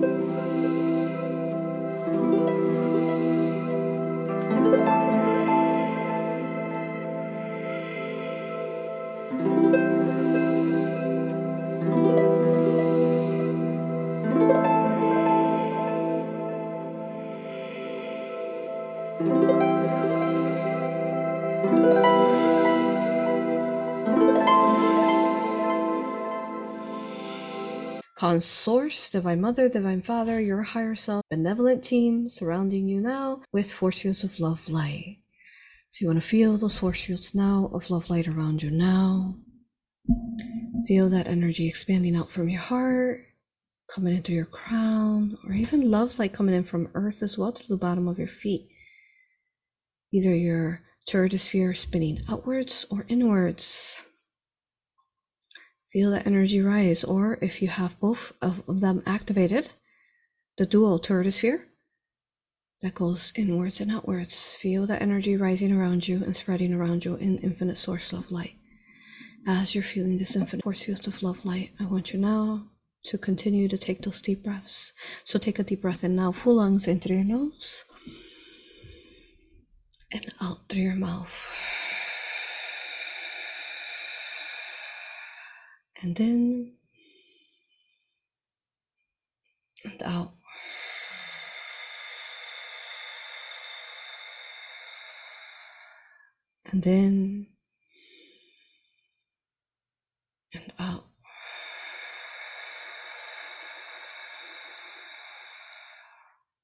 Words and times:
thank 0.00 0.48
you. 4.88 4.97
Con 28.28 28.42
Source, 28.42 29.08
Divine 29.08 29.40
Mother, 29.40 29.70
Divine 29.70 30.02
Father, 30.02 30.38
your 30.38 30.60
higher 30.60 30.94
self, 30.94 31.24
benevolent 31.30 31.82
team 31.82 32.28
surrounding 32.28 32.86
you 32.86 33.00
now 33.00 33.40
with 33.52 33.72
force 33.72 34.00
fields 34.00 34.22
of 34.22 34.38
love 34.38 34.68
light. 34.68 35.20
So 35.92 36.02
you 36.02 36.08
want 36.08 36.20
to 36.20 36.28
feel 36.28 36.58
those 36.58 36.76
force 36.76 37.02
fields 37.02 37.34
now 37.34 37.70
of 37.72 37.88
love 37.88 38.10
light 38.10 38.28
around 38.28 38.62
you 38.62 38.70
now. 38.70 39.34
Feel 40.86 41.08
that 41.08 41.26
energy 41.26 41.66
expanding 41.66 42.16
out 42.16 42.28
from 42.28 42.50
your 42.50 42.60
heart, 42.60 43.20
coming 43.90 44.14
into 44.14 44.34
your 44.34 44.44
crown, 44.44 45.38
or 45.46 45.54
even 45.54 45.90
love 45.90 46.18
light 46.18 46.34
coming 46.34 46.54
in 46.54 46.64
from 46.64 46.90
earth 46.92 47.22
as 47.22 47.38
well 47.38 47.52
through 47.52 47.74
the 47.74 47.80
bottom 47.80 48.08
of 48.08 48.18
your 48.18 48.28
feet. 48.28 48.68
Either 50.12 50.36
your 50.36 50.82
toroidal 51.08 51.40
sphere 51.40 51.72
spinning 51.72 52.20
outwards 52.28 52.84
or 52.90 53.06
inwards. 53.08 54.02
Feel 55.92 56.10
that 56.10 56.26
energy 56.26 56.60
rise, 56.60 57.02
or 57.02 57.38
if 57.40 57.62
you 57.62 57.68
have 57.68 57.98
both 57.98 58.32
of 58.42 58.80
them 58.80 59.02
activated, 59.06 59.70
the 60.58 60.66
dual 60.66 60.98
toroidal 61.00 61.32
sphere 61.32 61.64
that 62.82 62.94
goes 62.94 63.32
inwards 63.36 63.80
and 63.80 63.90
outwards. 63.90 64.54
Feel 64.56 64.86
that 64.86 65.00
energy 65.00 65.36
rising 65.36 65.72
around 65.72 66.06
you 66.06 66.22
and 66.22 66.36
spreading 66.36 66.74
around 66.74 67.04
you 67.04 67.14
in 67.16 67.38
infinite 67.38 67.78
source 67.78 68.12
of 68.12 68.30
light. 68.30 68.54
As 69.46 69.74
you're 69.74 69.84
feeling 69.84 70.18
this 70.18 70.36
infinite 70.36 70.62
force 70.62 70.82
field 70.82 71.06
of 71.06 71.22
love 71.22 71.44
light, 71.44 71.70
I 71.80 71.86
want 71.86 72.12
you 72.12 72.18
now 72.18 72.64
to 73.04 73.16
continue 73.16 73.68
to 73.68 73.78
take 73.78 74.02
those 74.02 74.20
deep 74.20 74.44
breaths. 74.44 74.92
So 75.24 75.38
take 75.38 75.58
a 75.58 75.64
deep 75.64 75.82
breath 75.82 76.04
in 76.04 76.14
now, 76.16 76.32
full 76.32 76.56
lungs 76.56 76.86
in 76.86 77.00
through 77.00 77.16
your 77.16 77.24
nose 77.24 77.84
and 80.12 80.30
out 80.42 80.68
through 80.68 80.82
your 80.82 80.96
mouth. 80.96 81.77
And 86.00 86.18
in 86.20 86.72
and 89.84 90.02
out. 90.02 90.32
And 96.70 96.86
in 96.86 97.46
and 100.54 100.72
out. 100.78 101.04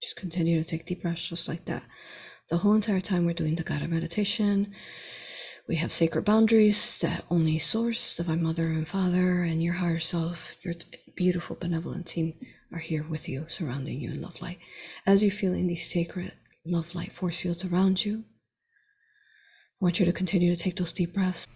Just 0.02 0.16
continue 0.16 0.62
to 0.62 0.68
take 0.68 0.84
deep 0.86 1.02
breaths 1.02 1.28
just 1.28 1.48
like 1.48 1.64
that. 1.64 1.82
The 2.50 2.58
whole 2.58 2.74
entire 2.74 3.00
time 3.00 3.24
we're 3.24 3.32
doing 3.32 3.56
the 3.56 3.64
guided 3.64 3.90
meditation. 3.90 4.74
We 5.66 5.76
have 5.76 5.92
sacred 5.92 6.26
boundaries 6.26 6.98
that 6.98 7.24
only 7.30 7.58
Source, 7.58 8.16
Divine 8.16 8.42
Mother 8.42 8.64
and 8.64 8.86
Father, 8.86 9.44
and 9.44 9.62
your 9.62 9.72
higher 9.72 9.98
self, 9.98 10.56
your 10.62 10.74
beautiful 11.16 11.56
benevolent 11.56 12.06
team 12.06 12.34
are 12.70 12.80
here 12.80 13.02
with 13.08 13.30
you, 13.30 13.46
surrounding 13.48 13.98
you 13.98 14.10
in 14.10 14.20
love 14.20 14.42
light. 14.42 14.58
As 15.06 15.22
you 15.22 15.30
feel 15.30 15.54
in 15.54 15.66
these 15.66 15.90
sacred 15.90 16.32
love 16.66 16.94
light 16.94 17.12
force 17.12 17.40
fields 17.40 17.64
around 17.64 18.04
you, 18.04 18.24
I 19.80 19.84
want 19.84 19.98
you 19.98 20.04
to 20.04 20.12
continue 20.12 20.54
to 20.54 20.62
take 20.62 20.76
those 20.76 20.92
deep 20.92 21.14
breaths. 21.14 21.48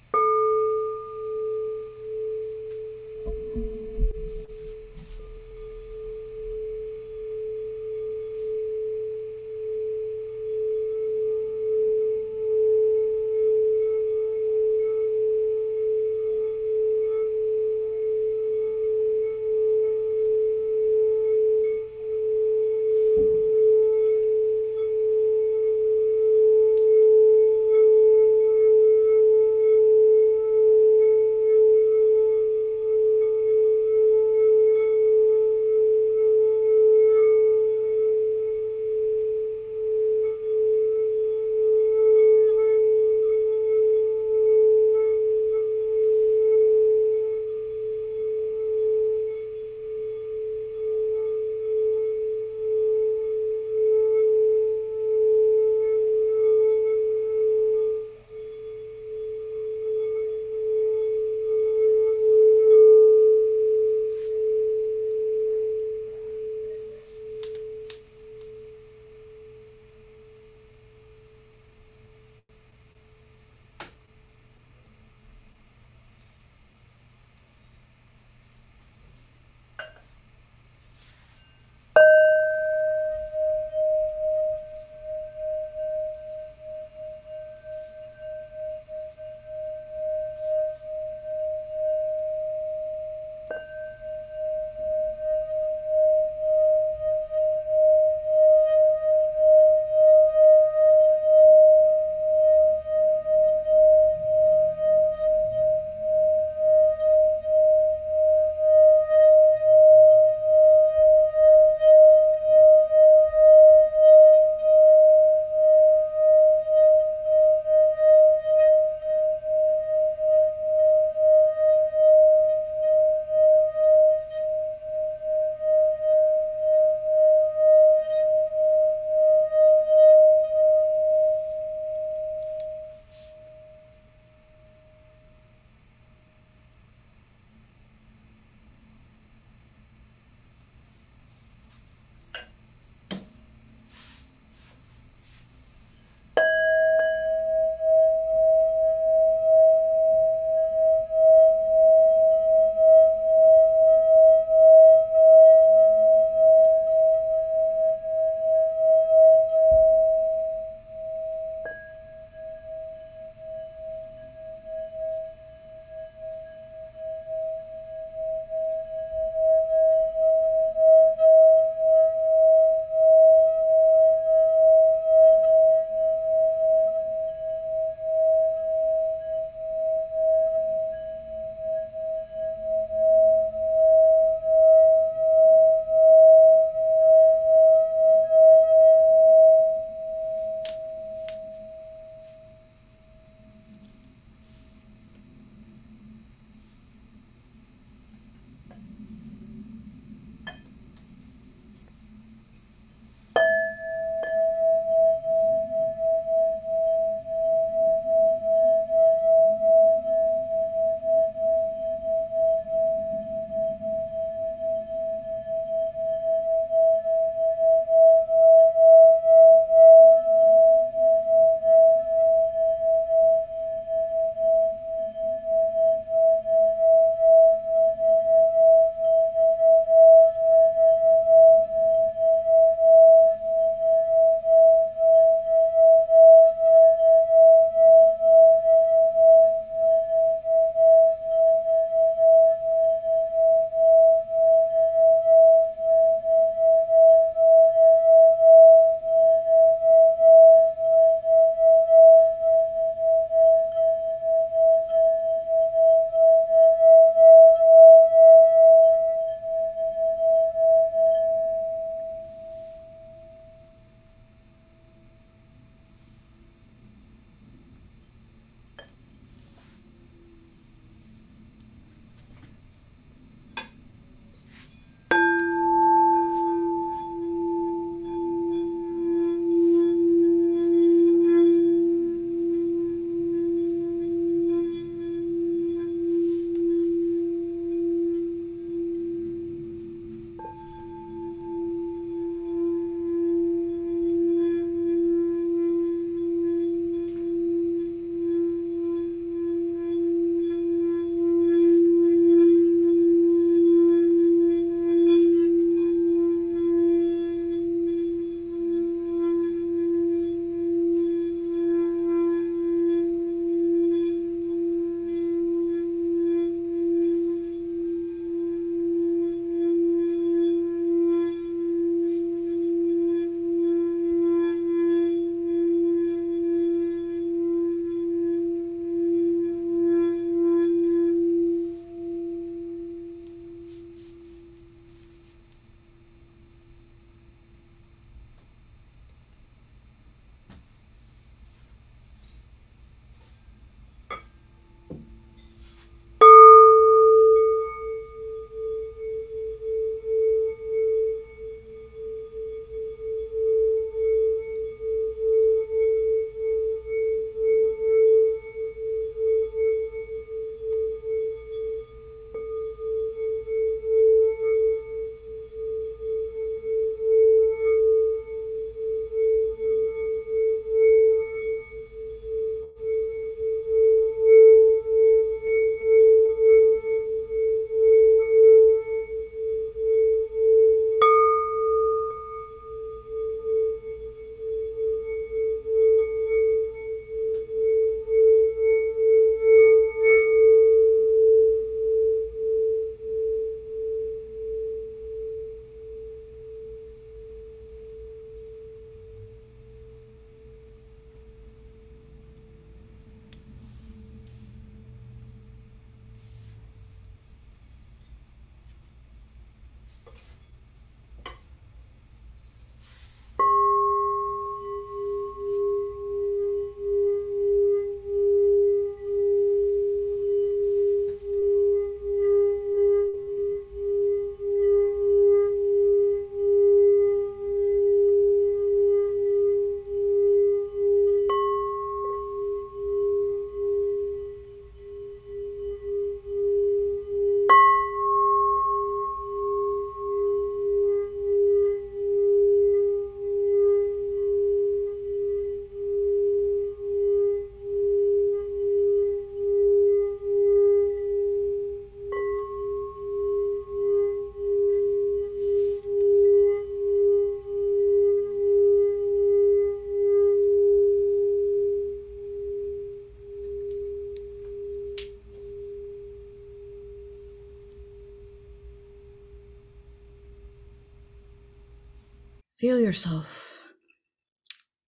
Feel 472.59 472.81
yourself 472.81 473.63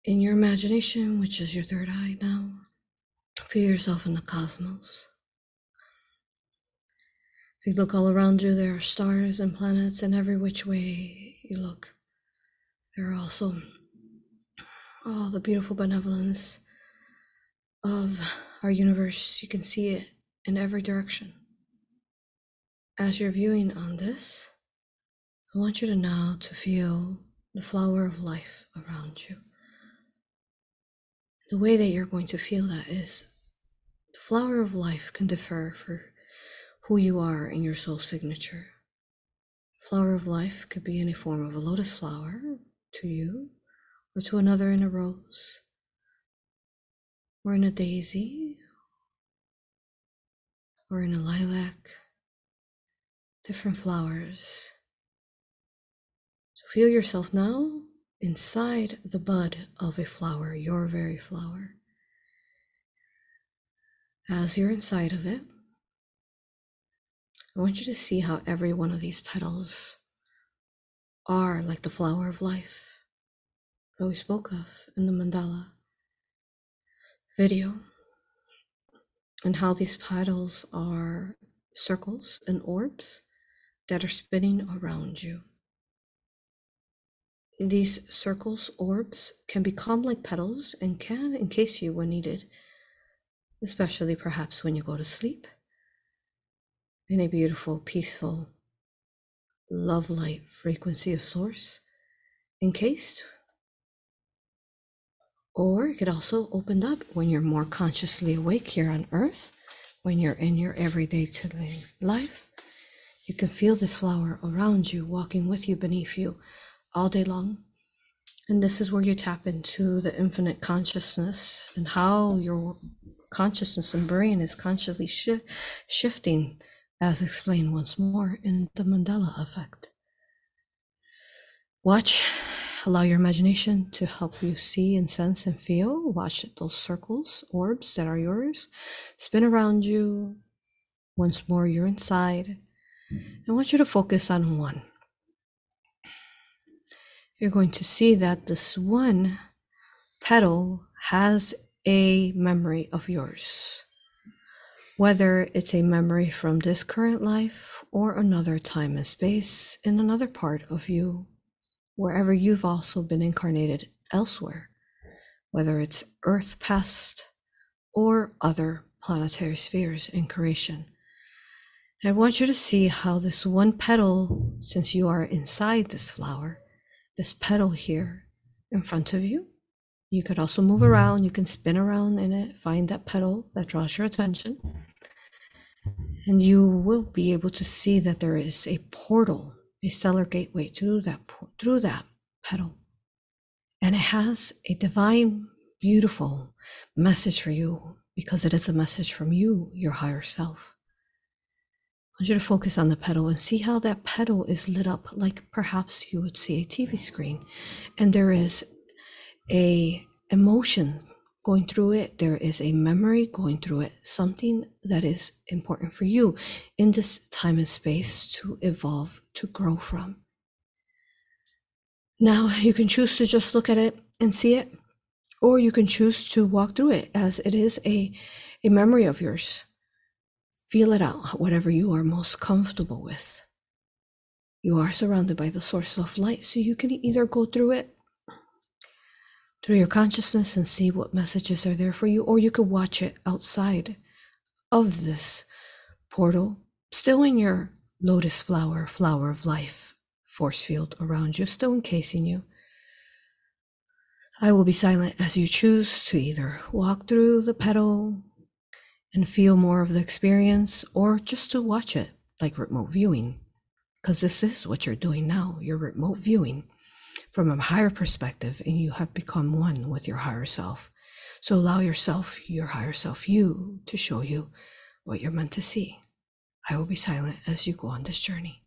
in 0.04 0.20
your 0.20 0.34
imagination, 0.34 1.18
which 1.18 1.40
is 1.40 1.52
your 1.52 1.64
third 1.64 1.88
eye 1.90 2.16
now. 2.22 2.48
Feel 3.40 3.68
yourself 3.68 4.06
in 4.06 4.14
the 4.14 4.20
cosmos. 4.20 5.08
If 7.60 7.66
you 7.66 7.72
look 7.72 7.92
all 7.92 8.08
around 8.08 8.40
you, 8.40 8.54
there 8.54 8.76
are 8.76 8.80
stars 8.80 9.40
and 9.40 9.52
planets, 9.52 10.04
and 10.04 10.14
every 10.14 10.36
which 10.36 10.64
way 10.64 11.38
you 11.42 11.56
look, 11.56 11.92
there 12.96 13.10
are 13.10 13.16
also 13.16 13.56
all 15.04 15.30
the 15.30 15.40
beautiful 15.40 15.74
benevolence 15.74 16.60
of 17.82 18.20
our 18.62 18.70
universe. 18.70 19.42
You 19.42 19.48
can 19.48 19.64
see 19.64 19.88
it 19.88 20.06
in 20.44 20.56
every 20.56 20.82
direction. 20.82 21.32
As 22.96 23.18
you're 23.18 23.32
viewing 23.32 23.76
on 23.76 23.96
this, 23.96 24.50
I 25.52 25.58
want 25.58 25.82
you 25.82 25.88
to 25.88 25.96
now 25.96 26.36
to 26.38 26.54
feel 26.54 27.25
the 27.56 27.62
flower 27.62 28.04
of 28.04 28.20
life 28.20 28.66
around 28.76 29.30
you. 29.30 29.36
The 31.48 31.56
way 31.56 31.78
that 31.78 31.86
you're 31.86 32.04
going 32.04 32.26
to 32.26 32.36
feel 32.36 32.66
that 32.66 32.86
is 32.86 33.28
the 34.12 34.20
flower 34.20 34.60
of 34.60 34.74
life 34.74 35.10
can 35.14 35.26
differ 35.26 35.72
for 35.74 36.02
who 36.82 36.98
you 36.98 37.18
are 37.18 37.46
in 37.46 37.62
your 37.62 37.74
soul 37.74 37.98
signature. 37.98 38.66
Flower 39.80 40.12
of 40.12 40.26
life 40.26 40.66
could 40.68 40.84
be 40.84 41.00
in 41.00 41.08
a 41.08 41.14
form 41.14 41.46
of 41.46 41.54
a 41.54 41.58
lotus 41.58 41.98
flower 41.98 42.42
to 42.96 43.08
you, 43.08 43.48
or 44.14 44.20
to 44.20 44.36
another 44.36 44.70
in 44.70 44.82
a 44.82 44.88
rose, 44.90 45.60
or 47.42 47.54
in 47.54 47.64
a 47.64 47.70
daisy, 47.70 48.58
or 50.90 51.00
in 51.00 51.14
a 51.14 51.18
lilac, 51.18 51.88
different 53.46 53.78
flowers 53.78 54.72
Feel 56.76 56.90
yourself 56.90 57.32
now 57.32 57.80
inside 58.20 58.98
the 59.02 59.18
bud 59.18 59.68
of 59.80 59.98
a 59.98 60.04
flower, 60.04 60.54
your 60.54 60.84
very 60.84 61.16
flower. 61.16 61.70
As 64.28 64.58
you're 64.58 64.70
inside 64.70 65.14
of 65.14 65.24
it, 65.24 65.40
I 67.56 67.60
want 67.60 67.78
you 67.78 67.86
to 67.86 67.94
see 67.94 68.20
how 68.20 68.42
every 68.46 68.74
one 68.74 68.90
of 68.90 69.00
these 69.00 69.20
petals 69.20 69.96
are 71.24 71.62
like 71.62 71.80
the 71.80 71.88
flower 71.88 72.28
of 72.28 72.42
life 72.42 72.84
that 73.98 74.06
we 74.06 74.14
spoke 74.14 74.52
of 74.52 74.66
in 74.98 75.06
the 75.06 75.12
mandala 75.12 75.68
video, 77.38 77.76
and 79.42 79.56
how 79.56 79.72
these 79.72 79.96
petals 79.96 80.66
are 80.74 81.36
circles 81.74 82.40
and 82.46 82.60
orbs 82.66 83.22
that 83.88 84.04
are 84.04 84.08
spinning 84.08 84.68
around 84.70 85.22
you. 85.22 85.40
These 87.58 88.12
circles, 88.14 88.70
orbs, 88.78 89.32
can 89.48 89.62
become 89.62 90.02
like 90.02 90.22
petals 90.22 90.74
and 90.80 91.00
can 91.00 91.34
encase 91.34 91.80
you 91.80 91.92
when 91.92 92.10
needed, 92.10 92.44
especially 93.62 94.14
perhaps 94.14 94.62
when 94.62 94.76
you 94.76 94.82
go 94.82 94.96
to 94.96 95.04
sleep 95.04 95.46
in 97.08 97.20
a 97.20 97.28
beautiful, 97.28 97.78
peaceful, 97.78 98.48
love 99.70 100.10
light 100.10 100.42
frequency 100.52 101.12
of 101.12 101.22
source, 101.22 101.80
encased. 102.60 103.24
Or 105.54 105.86
it 105.86 105.94
could 105.96 106.08
also 106.08 106.48
open 106.52 106.84
up 106.84 107.04
when 107.14 107.30
you're 107.30 107.40
more 107.40 107.64
consciously 107.64 108.34
awake 108.34 108.68
here 108.68 108.90
on 108.90 109.06
earth, 109.12 109.52
when 110.02 110.18
you're 110.18 110.34
in 110.34 110.58
your 110.58 110.74
everyday 110.74 111.30
life. 112.02 112.48
You 113.24 113.34
can 113.34 113.48
feel 113.48 113.76
this 113.76 113.98
flower 113.98 114.38
around 114.44 114.92
you, 114.92 115.04
walking 115.04 115.48
with 115.48 115.68
you, 115.68 115.76
beneath 115.76 116.18
you, 116.18 116.36
all 116.96 117.10
day 117.10 117.22
long. 117.22 117.58
And 118.48 118.62
this 118.62 118.80
is 118.80 118.90
where 118.90 119.02
you 119.02 119.14
tap 119.14 119.46
into 119.46 120.00
the 120.00 120.16
infinite 120.18 120.60
consciousness 120.60 121.72
and 121.76 121.86
how 121.86 122.36
your 122.36 122.76
consciousness 123.30 123.92
and 123.92 124.08
brain 124.08 124.40
is 124.40 124.54
consciously 124.54 125.06
shift, 125.06 125.44
shifting, 125.86 126.58
as 127.00 127.20
explained 127.20 127.74
once 127.74 127.98
more 127.98 128.38
in 128.42 128.70
the 128.76 128.84
Mandela 128.84 129.38
effect. 129.40 129.90
Watch, 131.84 132.26
allow 132.86 133.02
your 133.02 133.16
imagination 133.16 133.90
to 133.92 134.06
help 134.06 134.42
you 134.42 134.56
see 134.56 134.96
and 134.96 135.10
sense 135.10 135.46
and 135.46 135.60
feel. 135.60 136.10
Watch 136.12 136.46
those 136.56 136.74
circles, 136.74 137.44
orbs 137.50 137.94
that 137.96 138.06
are 138.06 138.18
yours, 138.18 138.68
spin 139.18 139.44
around 139.44 139.84
you. 139.84 140.36
Once 141.16 141.48
more, 141.48 141.66
you're 141.66 141.86
inside. 141.86 142.56
I 143.48 143.52
want 143.52 143.72
you 143.72 143.78
to 143.78 143.84
focus 143.84 144.30
on 144.30 144.58
one 144.58 144.82
you're 147.38 147.50
going 147.50 147.70
to 147.70 147.84
see 147.84 148.14
that 148.14 148.46
this 148.46 148.78
one 148.78 149.38
petal 150.20 150.82
has 151.08 151.54
a 151.86 152.32
memory 152.32 152.88
of 152.92 153.08
yours. 153.08 153.84
Whether 154.96 155.48
it's 155.52 155.74
a 155.74 155.82
memory 155.82 156.30
from 156.30 156.58
this 156.58 156.82
current 156.82 157.20
life 157.20 157.84
or 157.92 158.16
another 158.16 158.58
time 158.58 158.96
and 158.96 159.06
space 159.06 159.78
in 159.84 160.00
another 160.00 160.26
part 160.26 160.62
of 160.70 160.88
you, 160.88 161.26
wherever 161.96 162.32
you've 162.32 162.64
also 162.64 163.02
been 163.02 163.20
incarnated 163.20 163.90
elsewhere, 164.12 164.70
whether 165.50 165.78
it's 165.78 166.04
Earth 166.24 166.58
past 166.58 167.26
or 167.92 168.32
other 168.40 168.84
planetary 169.02 169.56
spheres 169.56 170.08
in 170.08 170.26
creation. 170.26 170.86
I 172.04 172.12
want 172.12 172.40
you 172.40 172.46
to 172.46 172.54
see 172.54 172.88
how 172.88 173.18
this 173.18 173.44
one 173.44 173.72
petal, 173.72 174.54
since 174.60 174.94
you 174.94 175.08
are 175.08 175.24
inside 175.24 175.88
this 175.88 176.10
flower, 176.10 176.60
this 177.16 177.32
petal 177.32 177.70
here 177.70 178.24
in 178.70 178.82
front 178.82 179.12
of 179.14 179.24
you. 179.24 179.46
You 180.10 180.22
could 180.22 180.38
also 180.38 180.62
move 180.62 180.80
hmm. 180.80 180.86
around, 180.86 181.24
you 181.24 181.30
can 181.30 181.46
spin 181.46 181.76
around 181.76 182.18
in 182.18 182.32
it, 182.32 182.56
find 182.56 182.88
that 182.88 183.06
petal 183.06 183.48
that 183.54 183.66
draws 183.66 183.98
your 183.98 184.06
attention. 184.06 184.58
And 186.26 186.42
you 186.42 186.66
will 186.66 187.02
be 187.02 187.32
able 187.32 187.50
to 187.50 187.64
see 187.64 188.00
that 188.00 188.20
there 188.20 188.36
is 188.36 188.66
a 188.66 188.78
portal, 188.90 189.54
a 189.84 189.88
stellar 189.88 190.24
gateway 190.24 190.68
through 190.68 191.02
that 191.02 191.20
through 191.60 191.80
that 191.80 192.04
petal. 192.44 192.74
And 193.80 193.94
it 193.94 193.98
has 193.98 194.52
a 194.64 194.74
divine, 194.74 195.48
beautiful 195.80 196.54
message 196.96 197.40
for 197.40 197.50
you 197.50 197.96
because 198.16 198.44
it 198.44 198.54
is 198.54 198.68
a 198.68 198.72
message 198.72 199.12
from 199.12 199.32
you, 199.32 199.70
your 199.74 199.92
higher 199.92 200.22
self. 200.22 200.75
I 202.16 202.22
want 202.22 202.28
you 202.30 202.34
to 202.36 202.40
focus 202.40 202.78
on 202.78 202.88
the 202.88 202.96
petal 202.96 203.28
and 203.28 203.38
see 203.38 203.58
how 203.58 203.78
that 203.80 204.02
petal 204.02 204.44
is 204.44 204.70
lit 204.70 204.86
up 204.86 205.08
like 205.12 205.42
perhaps 205.50 206.14
you 206.14 206.22
would 206.22 206.38
see 206.38 206.62
a 206.62 206.64
TV 206.64 206.98
screen. 206.98 207.44
And 207.98 208.10
there 208.10 208.32
is 208.32 208.64
a 209.50 210.02
emotion 210.30 211.00
going 211.44 211.66
through 211.66 211.92
it. 211.92 212.16
There 212.16 212.38
is 212.38 212.62
a 212.62 212.72
memory 212.72 213.26
going 213.26 213.58
through 213.58 213.82
it, 213.82 213.92
something 214.02 214.64
that 214.82 215.04
is 215.04 215.32
important 215.48 215.92
for 215.92 216.06
you 216.06 216.34
in 216.78 216.90
this 216.90 217.18
time 217.30 217.58
and 217.58 217.68
space 217.68 218.26
to 218.32 218.56
evolve, 218.62 219.20
to 219.34 219.46
grow 219.48 219.76
from. 219.76 220.16
Now 222.18 222.46
you 222.46 222.72
can 222.72 222.88
choose 222.88 223.18
to 223.18 223.26
just 223.26 223.54
look 223.54 223.68
at 223.68 223.76
it 223.76 223.94
and 224.20 224.34
see 224.34 224.54
it, 224.54 224.72
or 225.42 225.58
you 225.58 225.70
can 225.70 225.86
choose 225.86 226.26
to 226.30 226.46
walk 226.46 226.76
through 226.76 226.92
it 226.92 227.10
as 227.14 227.40
it 227.40 227.54
is 227.54 227.78
a, 227.84 228.10
a 228.64 228.70
memory 228.70 229.04
of 229.04 229.20
yours 229.20 229.66
Feel 230.68 230.92
it 230.92 231.02
out, 231.02 231.40
whatever 231.40 231.70
you 231.70 231.92
are 231.94 232.02
most 232.02 232.40
comfortable 232.40 233.00
with. 233.00 233.42
You 234.62 234.78
are 234.78 234.90
surrounded 234.90 235.36
by 235.36 235.48
the 235.48 235.60
source 235.60 235.96
of 235.96 236.18
light, 236.18 236.44
so 236.44 236.58
you 236.58 236.74
can 236.74 236.90
either 237.04 237.24
go 237.24 237.44
through 237.44 237.72
it 237.72 237.96
through 239.64 239.76
your 239.76 239.86
consciousness 239.86 240.56
and 240.56 240.66
see 240.66 240.92
what 240.92 241.12
messages 241.12 241.66
are 241.66 241.74
there 241.74 241.92
for 241.92 242.06
you, 242.06 242.22
or 242.22 242.38
you 242.38 242.50
could 242.50 242.70
watch 242.70 243.02
it 243.02 243.16
outside 243.26 243.96
of 244.70 245.04
this 245.04 245.44
portal, 246.10 246.56
still 246.90 247.22
in 247.22 247.36
your 247.36 247.70
lotus 248.00 248.42
flower, 248.42 248.86
flower 248.86 249.30
of 249.30 249.46
life 249.46 249.94
force 250.24 250.62
field 250.62 250.94
around 251.00 251.38
you, 251.38 251.46
still 251.46 251.72
encasing 251.72 252.24
you. 252.24 252.42
I 254.40 254.52
will 254.52 254.64
be 254.64 254.72
silent 254.72 255.14
as 255.18 255.36
you 255.36 255.46
choose 255.46 256.04
to 256.06 256.18
either 256.18 256.60
walk 256.70 257.08
through 257.08 257.42
the 257.42 257.54
petal 257.54 258.22
and 259.16 259.28
feel 259.28 259.56
more 259.56 259.80
of 259.80 259.92
the 259.92 260.00
experience 260.00 260.84
or 260.94 261.18
just 261.18 261.50
to 261.50 261.62
watch 261.62 261.96
it 261.96 262.10
like 262.40 262.58
remote 262.58 262.90
viewing. 262.90 263.40
Because 264.00 264.20
this 264.20 264.44
is 264.44 264.66
what 264.66 264.86
you're 264.86 264.94
doing 264.94 265.26
now. 265.26 265.58
You're 265.60 265.78
remote 265.78 266.18
viewing 266.18 266.64
from 267.32 267.50
a 267.50 267.60
higher 267.60 267.90
perspective 267.90 268.62
and 268.64 268.78
you 268.78 268.92
have 268.92 269.12
become 269.14 269.58
one 269.58 269.88
with 269.88 270.06
your 270.06 270.18
higher 270.18 270.44
self. 270.44 270.90
So 271.40 271.56
allow 271.56 271.80
yourself, 271.80 272.48
your 272.48 272.66
higher 272.66 272.92
self, 272.92 273.28
you, 273.28 273.80
to 273.86 273.96
show 273.96 274.20
you 274.20 274.50
what 275.04 275.20
you're 275.20 275.32
meant 275.32 275.52
to 275.52 275.62
see. 275.62 275.98
I 276.68 276.76
will 276.76 276.86
be 276.86 276.94
silent 276.94 277.38
as 277.46 277.66
you 277.66 277.74
go 277.74 277.88
on 277.88 278.02
this 278.02 278.18
journey. 278.18 278.62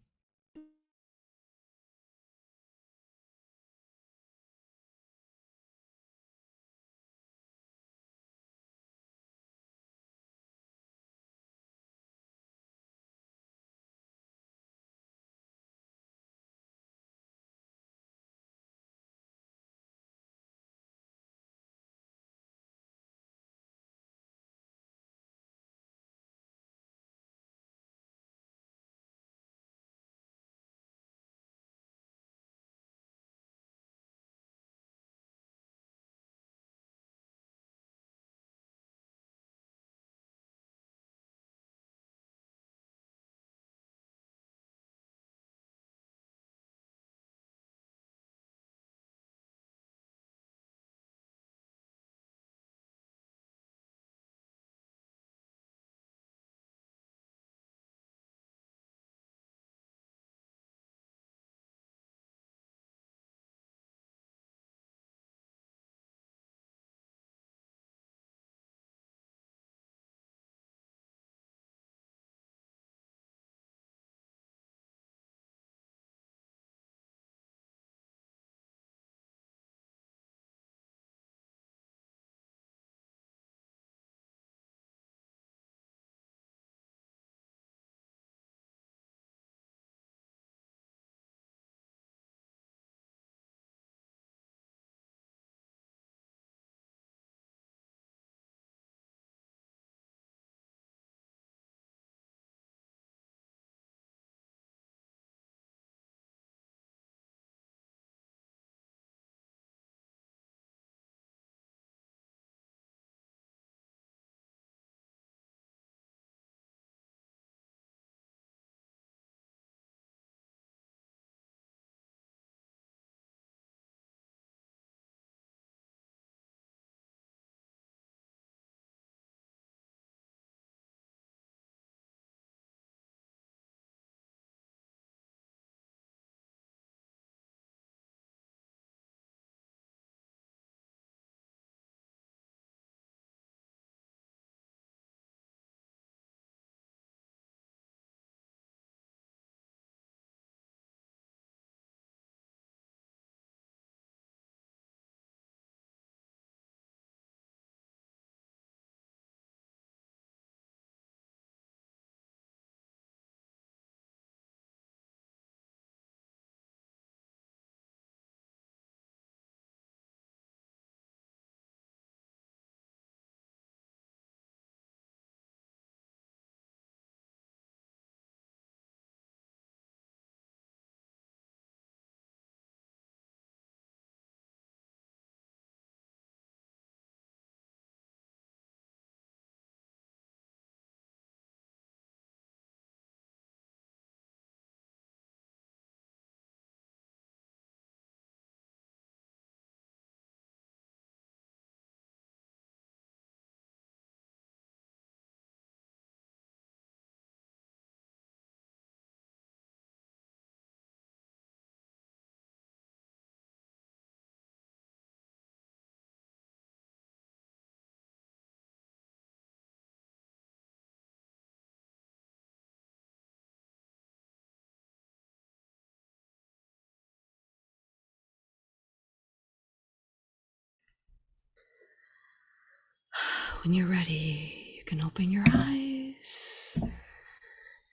When 233.64 233.74
you're 233.74 233.88
ready, 233.88 234.76
you 234.78 234.84
can 234.86 235.04
open 235.04 235.30
your 235.30 235.44
eyes 235.54 236.80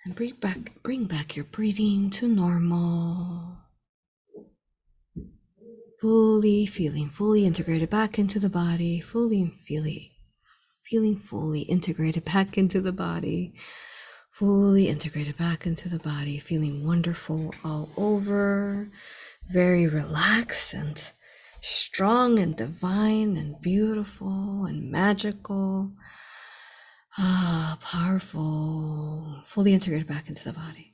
and 0.05 0.15
bring 0.15 0.35
back 0.35 0.83
bring 0.83 1.05
back 1.05 1.35
your 1.35 1.45
breathing 1.47 2.09
to 2.11 2.29
normal. 2.29 3.57
Fully 6.01 6.67
feeling 6.67 7.09
fully 7.09 7.45
integrated 7.45 7.91
back 7.91 8.19
into 8.19 8.39
the 8.39 8.49
body, 8.49 9.01
fully 9.01 9.41
and 9.43 9.57
feeling 9.57 10.11
feeling 10.89 11.17
fully 11.17 11.63
integrated 11.63 12.25
back 12.25 12.57
into 12.57 12.81
the 12.81 12.93
body, 12.93 13.53
fully 14.31 14.89
integrated 14.89 15.37
back 15.37 15.67
into 15.67 15.89
the 15.89 15.99
body, 15.99 16.39
feeling 16.39 16.87
wonderful 16.87 17.53
all 17.65 17.89
over, 17.97 18.87
very 19.51 19.89
relaxed 19.89 20.75
and 20.75 21.11
strong 21.67 22.39
and 22.39 22.57
divine 22.57 23.37
and 23.37 23.61
beautiful 23.61 24.67
and 24.67 24.91
magical. 24.91 25.91
Ah, 27.19 27.77
powerful, 27.83 29.43
fully 29.47 29.75
integrated 29.75 30.07
back 30.07 30.29
into 30.29 30.45
the 30.45 30.53
body. 30.53 30.93